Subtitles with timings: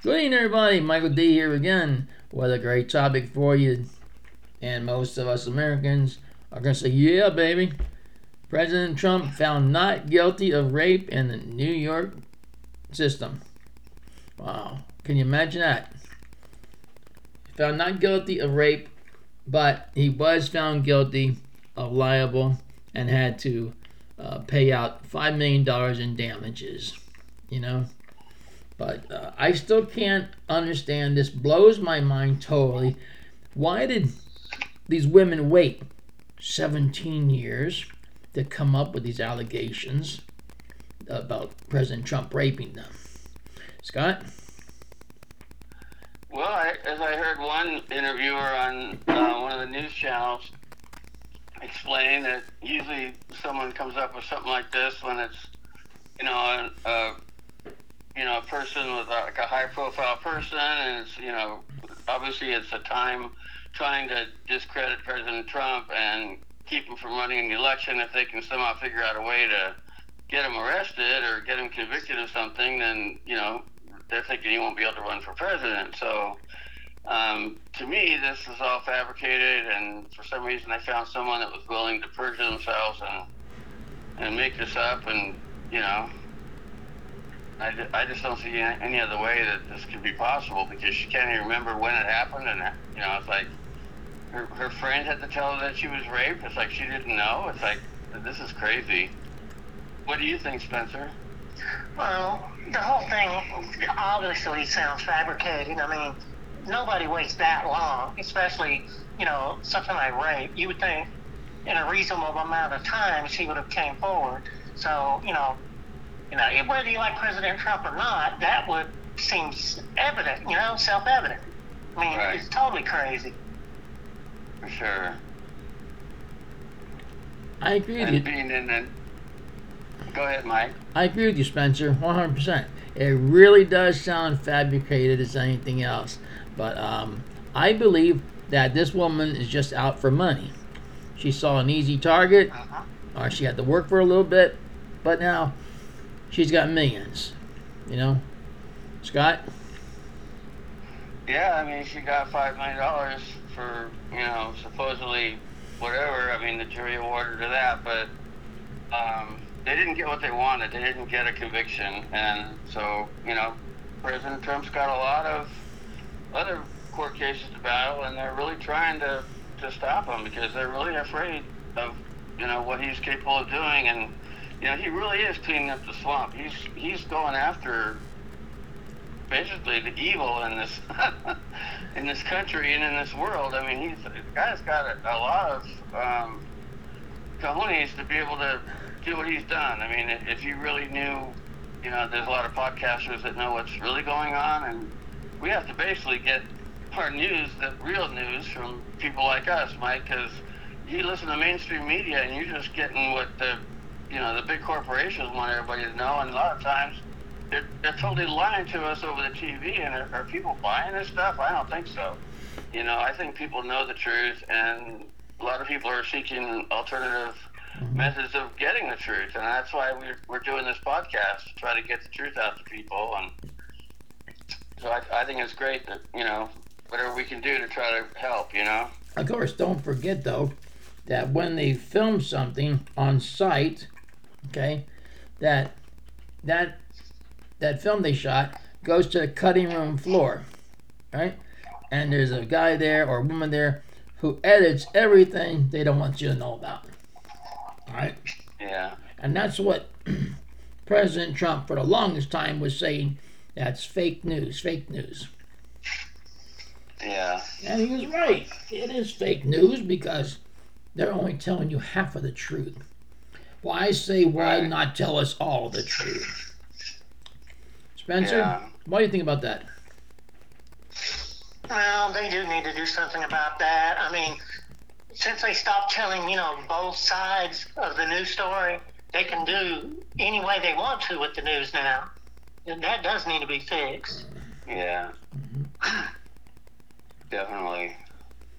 [0.00, 0.78] Good evening, everybody.
[0.78, 2.06] Michael D here again.
[2.30, 3.86] What a great topic for you.
[4.62, 6.18] And most of us Americans
[6.52, 7.72] are going to say, yeah, baby.
[8.48, 12.14] President Trump found not guilty of rape in the New York
[12.92, 13.40] system.
[14.38, 14.84] Wow.
[15.02, 15.92] Can you imagine that?
[17.56, 18.88] Found not guilty of rape,
[19.48, 21.38] but he was found guilty
[21.76, 22.58] of liable
[22.94, 23.72] and had to
[24.16, 26.96] uh, pay out $5 million in damages.
[27.50, 27.86] You know?
[28.78, 31.16] But uh, I still can't understand.
[31.16, 32.96] This blows my mind totally.
[33.52, 34.12] Why did
[34.88, 35.82] these women wait
[36.40, 37.84] 17 years
[38.34, 40.22] to come up with these allegations
[41.08, 42.92] about President Trump raping them?
[43.82, 44.22] Scott?
[46.30, 50.50] Well, I, as I heard one interviewer on uh, one of the news channels
[51.62, 55.48] explain that usually someone comes up with something like this when it's,
[56.20, 57.16] you know, a, a
[58.18, 61.60] you know, a person with like a high profile person, and it's, you know,
[62.08, 63.30] obviously it's a time
[63.74, 68.00] trying to discredit President Trump and keep him from running in the election.
[68.00, 69.76] If they can somehow figure out a way to
[70.28, 73.62] get him arrested or get him convicted of something, then, you know,
[74.10, 75.94] they're thinking he won't be able to run for president.
[75.94, 76.34] So,
[77.06, 81.52] um, to me, this is all fabricated, and for some reason, they found someone that
[81.52, 83.26] was willing to perjure themselves and
[84.20, 85.36] and make this up, and
[85.70, 86.08] you know,
[87.60, 91.08] I, I just don't see any other way that this could be possible because she
[91.08, 92.60] can't even remember when it happened, and
[92.94, 93.46] you know, it's like
[94.30, 96.44] her her friend had to tell her that she was raped.
[96.44, 97.50] It's like she didn't know.
[97.52, 97.78] It's like
[98.24, 99.10] this is crazy.
[100.04, 101.10] What do you think, Spencer?
[101.96, 103.28] Well, the whole thing
[103.98, 105.78] obviously sounds fabricated.
[105.78, 106.14] I mean,
[106.66, 108.86] nobody waits that long, especially,
[109.18, 110.52] you know, something like rape.
[110.54, 111.08] You would think
[111.66, 114.42] in a reasonable amount of time she would have came forward.
[114.76, 115.56] So, you know,
[116.30, 119.52] you know, whether you like President Trump or not, that would seem
[119.96, 121.40] evident, you know, self-evident.
[121.96, 122.38] I mean, right.
[122.38, 123.32] it's totally crazy.
[124.60, 125.14] For sure.
[127.60, 128.22] I agree with and you.
[128.22, 128.86] Being in the,
[130.12, 130.70] go ahead, Mike.
[130.94, 132.66] I agree with you, Spencer, 100%.
[132.94, 136.18] It really does sound fabricated as anything else.
[136.56, 137.22] But um,
[137.54, 140.52] I believe that this woman is just out for money.
[141.16, 142.82] She saw an easy target, uh-huh.
[143.16, 144.56] or she had to work for a little bit,
[145.02, 145.52] but now
[146.30, 147.32] she's got millions.
[147.88, 148.20] You know,
[149.02, 149.40] Scott.
[151.26, 153.20] Yeah, I mean, she got five million dollars
[153.54, 155.38] for you know supposedly
[155.78, 156.30] whatever.
[156.32, 158.08] I mean, the jury awarded her that, but
[158.94, 160.72] um, they didn't get what they wanted.
[160.72, 163.54] They didn't get a conviction, and so you know,
[164.02, 165.48] President Trump's got a lot of
[166.34, 166.62] other
[166.92, 169.24] court cases to battle, and they're really trying to
[169.60, 171.42] to stop him because they're really afraid
[171.76, 171.94] of
[172.38, 174.12] you know what he's capable of doing and
[174.60, 176.34] you know, he really is cleaning up the swamp.
[176.34, 177.96] He's he's going after
[179.30, 180.80] basically the evil in this
[181.96, 183.54] in this country and in this world.
[183.54, 185.62] I mean, he's the guy's got a, a lot of
[185.94, 186.40] um,
[187.40, 188.60] cojones to be able to
[189.04, 189.80] do what he's done.
[189.80, 191.32] I mean, if you really knew,
[191.84, 194.88] you know, there's a lot of podcasters that know what's really going on, and
[195.40, 196.42] we have to basically get
[196.96, 200.30] our news, the real news, from people like us, Mike, because
[200.88, 203.58] you listen to mainstream media and you're just getting what the
[204.10, 206.98] you know, the big corporations want everybody to know, and a lot of times
[207.50, 209.80] they're, they're totally lying to us over the TV.
[209.80, 211.38] And are, are people buying this stuff?
[211.38, 212.16] I don't think so.
[212.72, 215.04] You know, I think people know the truth, and
[215.40, 217.36] a lot of people are seeking alternative
[217.78, 217.96] mm-hmm.
[217.96, 221.80] methods of getting the truth, and that's why we're, we're doing this podcast to try
[221.80, 223.14] to get the truth out to people.
[223.16, 223.30] And
[224.80, 226.48] so I, I think it's great that you know
[226.88, 228.54] whatever we can do to try to help.
[228.54, 228.88] You know.
[229.16, 230.52] Of course, don't forget though
[231.06, 233.86] that when they film something on site
[234.50, 234.84] okay,
[235.40, 235.72] that
[236.44, 236.78] that
[237.58, 240.44] that film they shot goes to the cutting room floor,
[241.12, 241.38] right?
[241.90, 243.82] And there's a guy there or a woman there
[244.18, 246.84] who edits everything they don't want you to know about.
[247.92, 248.14] right?
[248.60, 248.94] Yeah.
[249.18, 249.88] And that's what
[250.86, 253.18] President Trump, for the longest time, was saying
[253.54, 255.28] that's fake news, fake news.
[257.00, 257.40] Yeah.
[257.64, 258.48] And he was right.
[258.70, 260.38] It is fake news because
[260.94, 262.76] they're only telling you half of the truth.
[263.62, 264.68] Why say why right.
[264.68, 266.54] not tell us all the truth?
[267.96, 268.68] Spencer, yeah.
[268.86, 269.64] what do you think about that?
[271.68, 273.98] Well, they do need to do something about that.
[274.00, 274.38] I mean,
[275.12, 278.78] since they stopped telling, you know, both sides of the news story,
[279.12, 282.10] they can do any way they want to with the news now.
[282.66, 284.26] And that does need to be fixed.
[284.66, 285.10] Yeah.
[285.36, 286.06] Mm-hmm.
[287.30, 287.96] Definitely.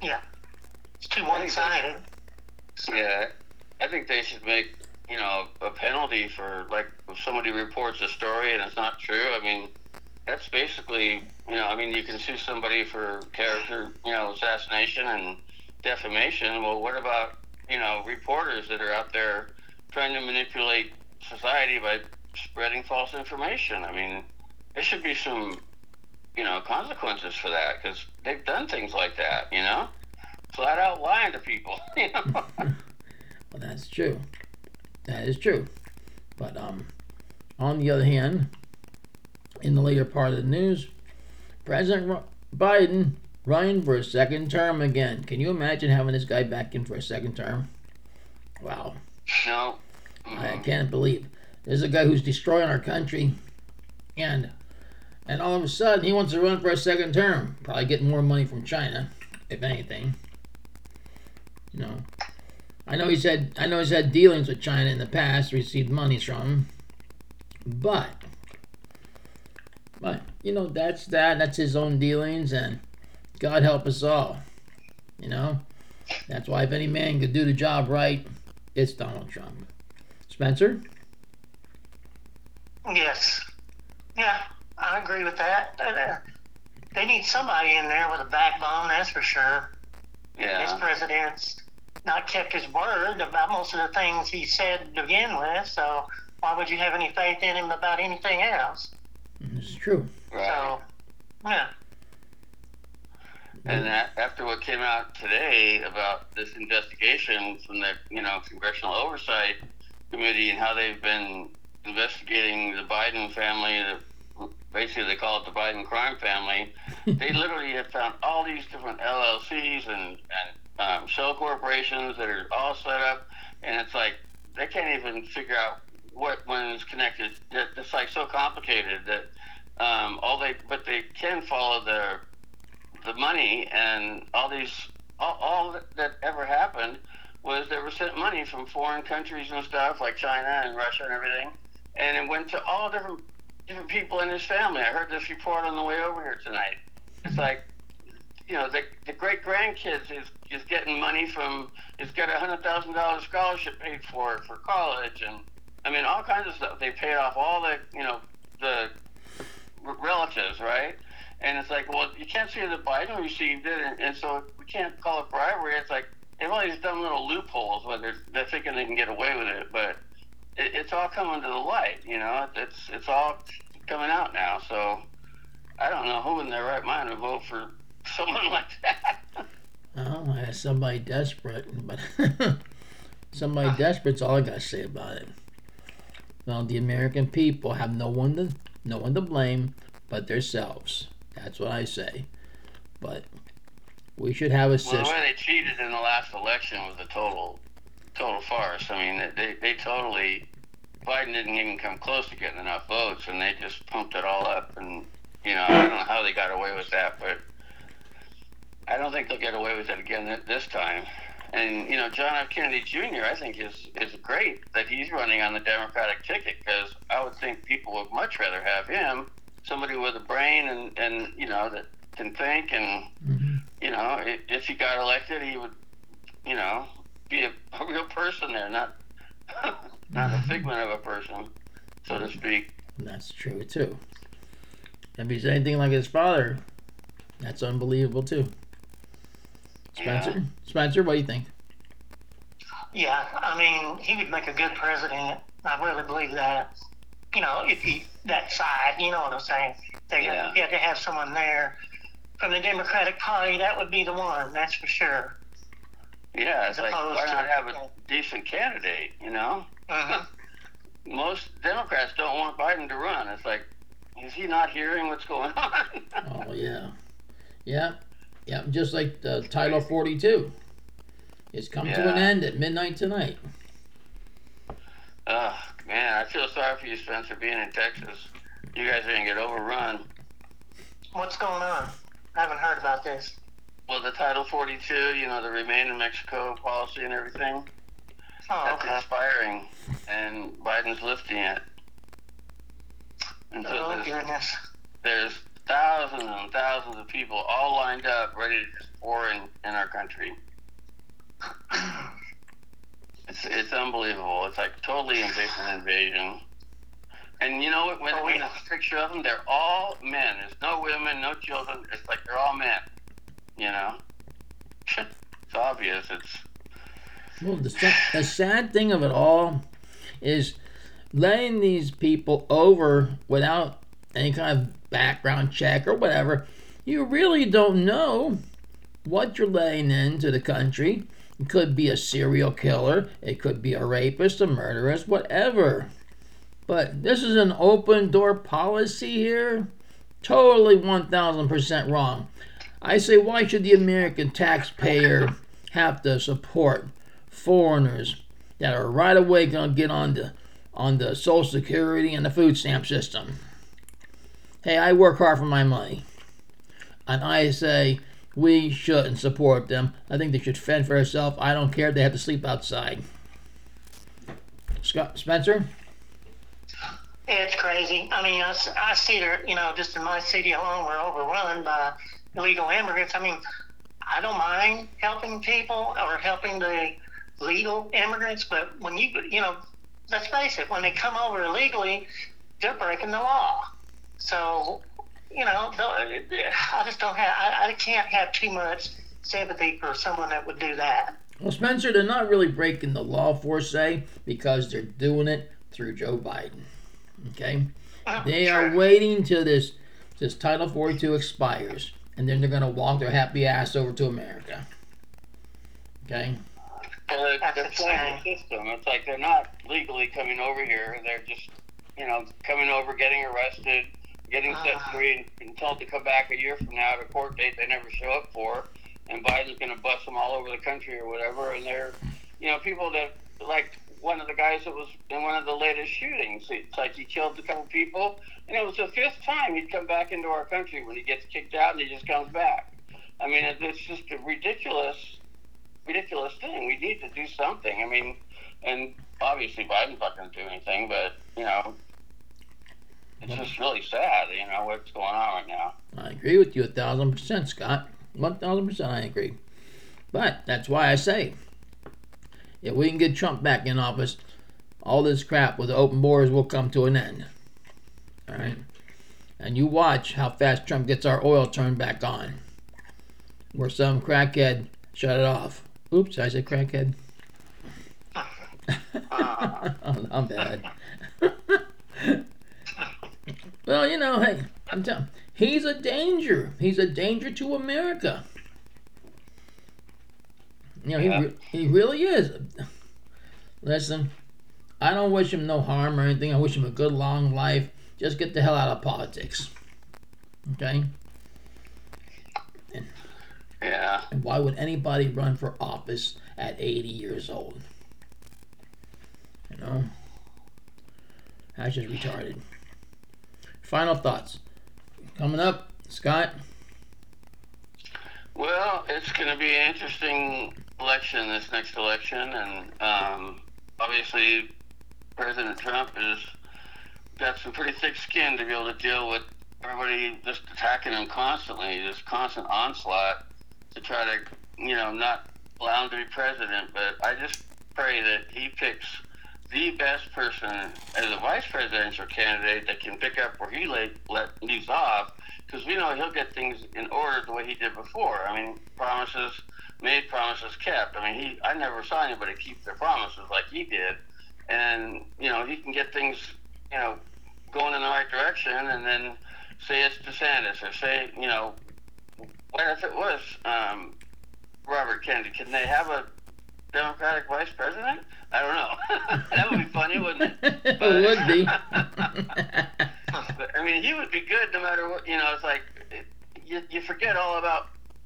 [0.01, 0.21] Yeah.
[0.95, 1.95] It's too one sided.
[2.91, 3.27] Yeah.
[3.81, 4.73] I think they should make
[5.09, 9.25] you know, a penalty for like if somebody reports a story and it's not true.
[9.33, 9.69] I mean,
[10.27, 15.07] that's basically, you know, I mean, you can sue somebody for character, you know, assassination
[15.07, 15.37] and
[15.83, 16.61] defamation.
[16.61, 17.29] Well, what about,
[17.67, 19.47] you know, reporters that are out there
[19.91, 20.91] trying to manipulate
[21.27, 21.99] society by
[22.35, 23.83] spreading false information?
[23.83, 24.23] I mean,
[24.75, 25.61] there should be some,
[26.37, 29.87] you know, consequences for that because they've done things like that, you know,
[30.53, 32.21] flat out lying to people, you know.
[32.25, 32.45] well,
[33.57, 34.19] that's true.
[35.09, 35.65] That is true.
[36.37, 36.85] But um,
[37.57, 38.49] on the other hand,
[39.61, 40.87] in the later part of the news,
[41.65, 42.21] President
[42.55, 43.13] Biden
[43.43, 45.23] running for a second term again.
[45.23, 47.69] Can you imagine having this guy back in for a second term?
[48.61, 48.93] Wow.
[49.47, 49.79] No.
[50.27, 51.25] I can't believe.
[51.63, 53.33] There's a guy who's destroying our country,
[54.15, 54.51] and
[55.25, 57.57] and all of a sudden he wants to run for a second term.
[57.63, 59.09] Probably getting more money from China,
[59.49, 60.13] if anything.
[61.73, 61.97] You know,
[62.89, 65.89] I know he's had I know he's had dealings with China in the past, received
[65.89, 66.67] monies from them,
[67.65, 68.09] but
[70.01, 71.37] but you know that's that.
[71.37, 72.79] That's his own dealings, and
[73.37, 74.39] God help us all.
[75.19, 75.59] You know,
[76.27, 78.25] that's why if any man could do the job right,
[78.73, 79.67] it's Donald Trump.
[80.29, 80.81] Spencer.
[82.91, 83.41] Yes.
[84.17, 84.41] Yeah,
[84.77, 85.79] I agree with that.
[86.95, 89.69] They need somebody in there with a backbone, that's for sure.
[90.37, 90.77] This Yeah.
[90.79, 91.58] president's
[92.05, 96.05] not kept his word about most of the things he said to begin with, so
[96.39, 98.89] why would you have any faith in him about anything else?
[99.41, 100.07] It's true.
[100.31, 100.45] Right.
[100.45, 100.81] So,
[101.45, 101.67] yeah.
[103.65, 108.95] And that, after what came out today about this investigation from the you know Congressional
[108.95, 109.55] Oversight
[110.11, 111.49] Committee and how they've been
[111.85, 113.99] investigating the Biden family,
[114.37, 116.73] the, basically they call it the Biden crime family.
[117.05, 120.49] they literally have found all these different LLCs and and
[120.79, 123.27] um, shell corporations that are all set up,
[123.61, 124.13] and it's like
[124.55, 125.77] they can't even figure out
[126.13, 127.31] what one is connected.
[127.51, 129.23] It's like so complicated that
[129.83, 132.21] um, all they but they can follow their
[133.05, 134.73] the money and all these
[135.19, 136.97] all, all that ever happened
[137.43, 141.13] was they were sent money from foreign countries and stuff like China and Russia and
[141.13, 141.51] everything,
[141.95, 143.19] and it went to all different
[143.67, 144.81] different people in his family.
[144.81, 146.75] I heard this report on the way over here tonight.
[147.25, 147.59] It's like
[148.49, 151.69] you know the the great grandkids is is getting money from
[151.99, 155.39] is got a hundred thousand dollars scholarship paid for for college and
[155.85, 156.79] I mean all kinds of stuff.
[156.79, 158.19] They paid off all the you know
[158.59, 158.89] the
[160.01, 160.95] relatives right
[161.41, 164.65] and it's like, well, you can't say that Biden received it, and, and so we
[164.65, 165.73] can't call it bribery.
[165.75, 166.05] It's like
[166.37, 169.37] they have all these dumb little loopholes where they're, they're thinking they can get away
[169.37, 169.97] with it, but
[170.57, 171.99] it, it's all coming to the light.
[172.05, 173.37] You know, it's it's all
[173.87, 174.59] coming out now.
[174.67, 174.99] So
[175.79, 177.69] I don't know who in their right mind would vote for
[178.05, 179.45] someone like that.
[179.97, 181.99] Oh, I somebody desperate, but
[183.31, 185.27] somebody desperate's all I gotta say about it.
[186.45, 188.49] Well, the American people have no one to
[188.85, 189.73] no one to blame
[190.09, 191.07] but themselves.
[191.35, 192.25] That's what I say.
[193.01, 193.23] But
[194.17, 195.03] we should have a system.
[195.03, 197.59] well, the way they cheated in the last election was a total
[198.15, 198.89] total farce.
[198.89, 200.47] I mean, they they totally
[201.05, 204.45] Biden didn't even come close to getting enough votes, and they just pumped it all
[204.47, 204.75] up.
[204.77, 205.05] And
[205.43, 207.39] you know, I don't know how they got away with that, but
[208.89, 211.03] I don't think they'll get away with it again this time.
[211.53, 212.49] And you know, John F.
[212.49, 213.23] Kennedy Jr.
[213.23, 217.35] I think is is great that he's running on the Democratic ticket because I would
[217.35, 219.27] think people would much rather have him,
[219.63, 223.61] somebody with a brain and and you know that can think and Mhm.
[223.81, 225.71] you know if he got elected, he would
[226.45, 226.85] you know
[227.29, 228.95] be a, a real person there, not
[230.11, 231.47] not a figment of a person,
[232.07, 232.71] so to speak.
[232.99, 233.97] That's true too.
[235.17, 236.59] If he's anything like his father,
[237.39, 238.45] that's unbelievable too.
[239.99, 241.45] Spencer, Spencer, what do you think?
[242.93, 245.39] Yeah, I mean, he would make a good president.
[245.65, 246.71] I really believe that.
[247.35, 249.75] You know, if he that side, you know what I'm saying?
[250.09, 250.53] They Yeah.
[250.55, 251.77] you had to have someone there
[252.37, 253.57] from the Democratic Party.
[253.57, 254.51] That would be the one.
[254.53, 255.35] That's for sure.
[256.33, 259.11] Yeah, it's like Opposed why to- not have a decent candidate?
[259.21, 260.23] You know, hmm
[261.05, 263.27] most Democrats don't want Biden to run.
[263.27, 263.61] It's like,
[264.23, 265.71] is he not hearing what's going on?
[266.47, 266.91] Oh yeah,
[267.65, 267.93] yeah,
[268.49, 268.63] yeah.
[268.69, 270.51] Just like the Title Forty Two.
[271.53, 273.37] It's come to an end at midnight tonight.
[275.25, 278.27] Oh, man, I feel sorry for you, Spencer, being in Texas.
[278.75, 279.99] You guys are gonna get overrun.
[281.13, 281.89] What's going on?
[282.35, 283.35] I haven't heard about this.
[283.87, 287.63] Well, the Title 42, you know, the Remain in Mexico policy and everything,
[288.51, 288.97] Oh, that's okay.
[288.97, 289.67] expiring,
[290.07, 291.61] and Biden's lifting it.
[293.51, 294.55] And so Oh there's, goodness.
[295.03, 295.33] there's
[295.69, 299.87] thousands and thousands of people all lined up, ready to just pour in, in our
[299.87, 300.33] country.
[303.29, 304.47] It's it's unbelievable.
[304.47, 306.41] It's like totally invasion invasion.
[307.41, 308.01] And you know what?
[308.01, 310.35] When we have a picture of them, they're all men.
[310.41, 311.85] There's no women, no children.
[311.93, 312.79] It's like they're all men.
[313.57, 313.95] You know,
[314.97, 316.07] it's obvious.
[316.09, 316.37] It's
[317.41, 319.63] Well, the, sa- the sad thing of it all
[320.21, 320.55] is
[321.13, 323.81] letting these people over without
[324.15, 326.47] any kind of background check or whatever.
[326.85, 328.39] You really don't know
[329.05, 331.03] what you're letting into the country.
[331.39, 335.87] It could be a serial killer, it could be a rapist, a murderess, whatever.
[336.67, 339.67] But this is an open door policy here.
[340.21, 342.27] Totally 1000% wrong.
[342.81, 345.35] I say, why should the American taxpayer
[345.71, 346.87] have to support
[347.29, 348.21] foreigners
[348.59, 350.33] that are right away going to get on the
[350.73, 353.39] on the Social Security and the food stamp system.
[354.69, 356.03] Hey, I work hard for my money,
[357.07, 358.01] and I say
[358.35, 359.95] we shouldn't support them.
[360.11, 361.37] I think they should fend for themselves.
[361.41, 363.01] I don't care if they have to sleep outside.
[364.83, 365.65] Scott Spencer.
[367.27, 368.09] It's crazy.
[368.11, 371.93] I mean, I see there, you know, just in my city alone, we're overrun by
[372.35, 373.15] illegal immigrants.
[373.15, 373.39] I mean,
[374.07, 376.91] I don't mind helping people or helping the
[377.39, 379.55] legal immigrants, but when you, you know,
[380.11, 382.05] let's face it, when they come over illegally,
[382.61, 383.63] they're breaking the law.
[384.19, 384.81] So,
[385.31, 388.89] you know, I just don't have, I, I can't have too much
[389.23, 391.15] sympathy for someone that would do that.
[391.39, 395.95] Well, Spencer, they're not really breaking the law for say because they're doing it through
[395.95, 396.63] Joe Biden.
[397.31, 397.65] Okay.
[398.05, 398.71] Uh, They sure.
[398.71, 399.73] are waiting till this
[400.19, 404.05] this Title 42 expires, and then they're going to walk their happy ass over to
[404.07, 404.67] America.
[406.05, 406.35] Okay.
[407.09, 408.67] well, they're, That's they're playing the system.
[408.67, 410.99] It's like they're not legally coming over here.
[411.05, 411.49] They're just,
[411.97, 413.85] you know, coming over, getting arrested,
[414.29, 414.89] getting set Ah.
[414.93, 417.67] free, and told to come back a year from now at a court date they
[417.67, 418.67] never show up for.
[419.09, 421.53] And Biden's going to bust them all over the country or whatever.
[421.53, 421.91] And they're,
[422.39, 423.71] you know, people that like
[424.01, 426.47] one of the guys that was in one of the latest shootings.
[426.49, 429.87] It's like he killed a couple people, and it was the fifth time he'd come
[429.87, 432.71] back into our country when he gets kicked out and he just comes back.
[433.21, 435.17] I mean, it's just a ridiculous,
[435.85, 436.67] ridiculous thing.
[436.67, 437.83] We need to do something.
[437.83, 438.15] I mean,
[438.63, 441.73] and obviously Biden's not going to do anything, but you know,
[443.21, 444.27] it's just really sad.
[444.31, 445.73] You know what's going on right now.
[445.97, 447.89] I agree with you a thousand percent, Scott.
[448.13, 449.37] One thousand percent, I agree.
[450.11, 451.33] But that's why I say,
[452.61, 454.17] if we can get Trump back in office,
[454.81, 457.25] all this crap with the open borders will come to an end.
[458.27, 458.57] All right,
[459.39, 462.35] and you watch how fast Trump gets our oil turned back on.
[463.53, 465.63] Where some crackhead shut it off.
[465.93, 466.93] Oops, I said crackhead.
[468.15, 468.25] Oh,
[470.11, 470.63] I'm bad.
[473.69, 476.53] well, you know, hey, I'm telling he's a danger.
[476.59, 478.23] He's a danger to America.
[480.83, 481.29] You know, Yeah.
[481.51, 482.31] he, he really is.
[483.61, 484.09] Listen,
[484.81, 486.33] I don't wish him no harm or anything.
[486.33, 487.69] I wish him a good long life.
[487.99, 489.51] Just get the hell out of politics.
[490.53, 490.83] Okay?
[493.61, 494.01] Yeah.
[494.09, 497.61] And why would anybody run for office at 80 years old?
[499.51, 499.83] You know?
[501.55, 502.39] That's just retarded.
[503.69, 504.39] Final thoughts.
[505.15, 506.31] Coming up, Scott.
[508.33, 513.41] Well, it's going to be an interesting election, this next election, and um,
[513.79, 514.49] obviously
[515.15, 516.17] President Trump has
[517.19, 519.21] got some pretty thick skin to be able to deal with
[519.63, 523.27] everybody just attacking him constantly, this constant onslaught
[523.75, 525.29] to try to, you know, not
[525.61, 526.73] allow him to be president.
[526.73, 527.43] But I just
[527.75, 528.87] pray that he picks
[529.51, 533.91] the best person as a vice presidential candidate that can pick up where he let,
[534.09, 535.11] let leaves off
[535.45, 538.19] because we know he'll get things in order the way he did before.
[538.27, 539.31] I mean, promises
[539.81, 540.95] made, promises kept.
[540.95, 543.95] I mean, he I never saw anybody keep their promises like he did,
[544.47, 546.17] and you know he can get things
[546.71, 546.95] you know
[547.51, 549.13] going in the right direction, and then
[549.67, 551.53] say it's DeSantis or say you know
[552.51, 553.93] what if it was um,
[554.67, 555.31] Robert Kennedy?
[555.31, 556.05] Can they have a
[556.71, 558.01] Democratic vice president?
[558.31, 559.23] I don't know.
[559.35, 560.37] that would be funny, wouldn't it?
[560.63, 561.45] it would be.
[561.45, 565.07] But, I mean, he would be good no matter what.
[565.07, 566.05] You know, it's like it,
[566.45, 567.63] you, you forget all about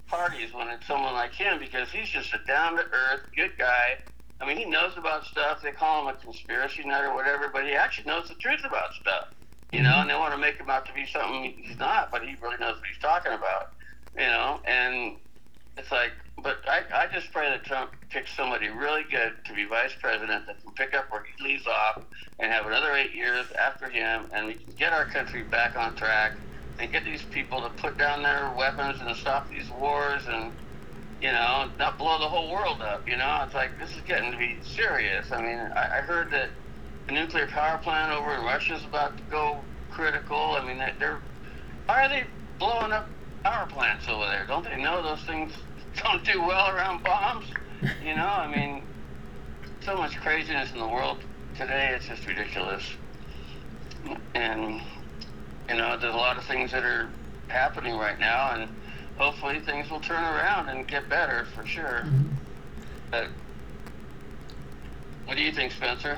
[0.08, 3.96] parties when it's someone like him because he's just a down to earth, good guy.
[4.40, 5.62] I mean, he knows about stuff.
[5.62, 8.94] They call him a conspiracy nut or whatever, but he actually knows the truth about
[8.94, 9.26] stuff.
[9.72, 12.22] You know, and they want to make him out to be something he's not, but
[12.22, 13.72] he really knows what he's talking about.
[14.16, 15.18] You know, and
[15.78, 16.12] it's like,
[16.44, 20.46] but I, I just pray that Trump picks somebody really good to be vice president
[20.48, 21.96] that can pick up where he leaves off
[22.40, 25.96] and have another eight years after him, and we can get our country back on
[25.96, 26.32] track
[26.80, 30.54] and get these people to put down their weapons and stop these wars and,
[31.22, 33.04] you know, not blow the whole world up.
[33.08, 35.28] You know, it's like this is getting to be serious.
[35.32, 36.50] I mean, I, I heard that
[37.10, 40.58] a nuclear power plant over in Russia is about to go critical.
[40.60, 41.22] I mean, they- they're
[41.88, 42.24] why are they
[42.60, 43.12] blowing up
[43.44, 44.46] power plants over there?
[44.48, 45.52] Don't they know those things
[46.04, 47.46] don't do well around bombs?
[48.04, 48.84] You know, I mean,
[49.82, 51.18] so much craziness in the world
[51.58, 51.92] today.
[51.96, 52.84] It's just ridiculous.
[54.34, 54.82] And
[55.70, 57.10] you know, there's a lot of things that are
[57.48, 58.70] happening right now, and
[59.18, 62.04] hopefully things will turn around and get better for sure.
[62.06, 62.30] Mhm.
[63.12, 63.28] But
[65.26, 66.18] what do you think, Spencer?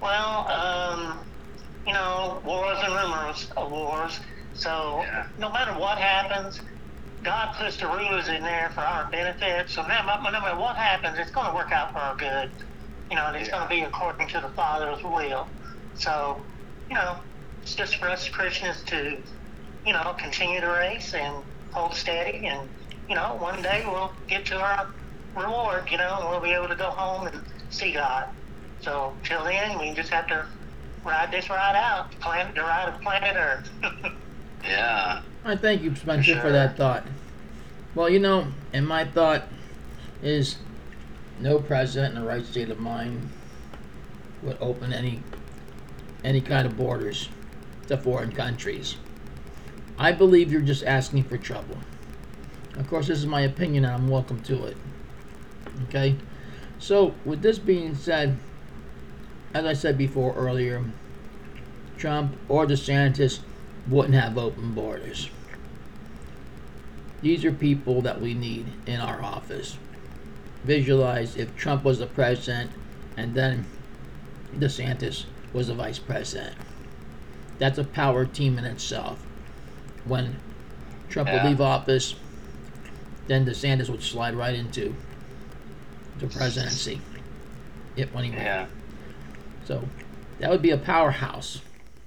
[0.00, 1.18] Well, um,
[1.86, 4.20] you know, wars and rumors of wars.
[4.56, 5.24] So Yeah.
[5.38, 6.60] no matter what happens,
[7.24, 9.70] God puts the rulers in there for our benefit.
[9.70, 12.52] So no matter, no matter what happens, it's going to work out for our good.
[13.10, 13.56] You know, and it's Yeah.
[13.58, 15.50] going to be according to the Father's will.
[15.94, 16.46] So,
[16.90, 17.18] you know,
[17.62, 19.24] it's just for us Christians to,
[19.84, 22.46] you know, continue the race and hold steady.
[22.46, 22.70] And,
[23.08, 24.88] you know, one day we'll get to our
[25.36, 28.26] reward, you know, and we'll be able to go home and see God.
[28.78, 30.46] So till then, we just have to
[31.04, 33.70] ride this ride out, planet the ride of planet Earth.
[34.66, 35.22] Yeah.
[35.44, 36.52] I thank you, Spencer, for Sure.
[36.52, 37.04] that thought.
[37.94, 39.44] Well, you know, and my thought
[40.22, 40.56] is
[41.40, 43.28] no president in the right state of mind
[44.42, 45.22] would open any
[46.24, 47.28] any kind of borders
[47.86, 48.96] to foreign countries.
[49.98, 51.78] I believe you're just asking for trouble.
[52.76, 54.76] Of course, this is my opinion, and I'm welcome to it.
[55.84, 56.16] Okay?
[56.78, 58.36] So, with this being said,
[59.54, 60.84] as I said before earlier,
[61.96, 63.40] Trump or DeSantis
[63.88, 65.30] wouldn't have open borders.
[67.22, 69.78] These are people that we need in our office.
[70.64, 72.70] Visualize if Trump was the president
[73.16, 73.64] and then
[74.56, 76.54] DeSantis was the vice president.
[77.58, 79.24] That's a power team in itself.
[80.04, 80.36] When
[81.08, 81.42] Trump Yeah.
[81.42, 82.14] would leave office,
[83.26, 84.94] then DeSantis would slide right into
[86.18, 87.00] the presidency.
[87.96, 88.30] Yep, when he.
[88.32, 88.66] Yeah.
[89.64, 89.88] So
[90.38, 91.60] that would be a powerhouse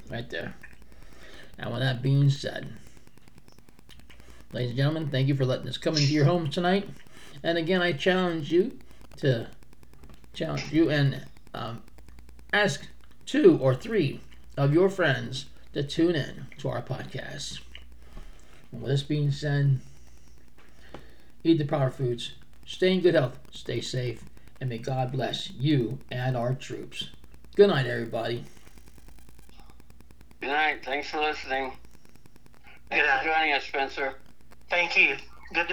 [0.10, 0.54] right there.
[1.60, 2.74] And with that being said,
[4.54, 6.90] ladies and gentlemen, thank you for letting us come into your homes tonight.
[7.44, 8.80] And again, I challenge you
[9.18, 9.50] to
[10.34, 11.84] challenge you and um,
[12.54, 12.88] ask
[13.26, 14.22] two or three
[14.58, 17.60] of your friends to tune in to our podcast.
[18.72, 19.80] And with this being said,
[21.44, 22.34] eat the power foods,
[22.66, 24.24] stay in good health, stay safe,
[24.62, 27.10] and may God bless you and our troops.
[27.56, 28.46] Good night, everybody.
[30.42, 30.86] Good night.
[30.86, 31.74] Thanks for listening.
[32.90, 33.38] Thanks Good for night.
[33.38, 34.16] joining us, Spencer.
[34.70, 35.18] Thank you.
[35.54, 35.68] Good to be.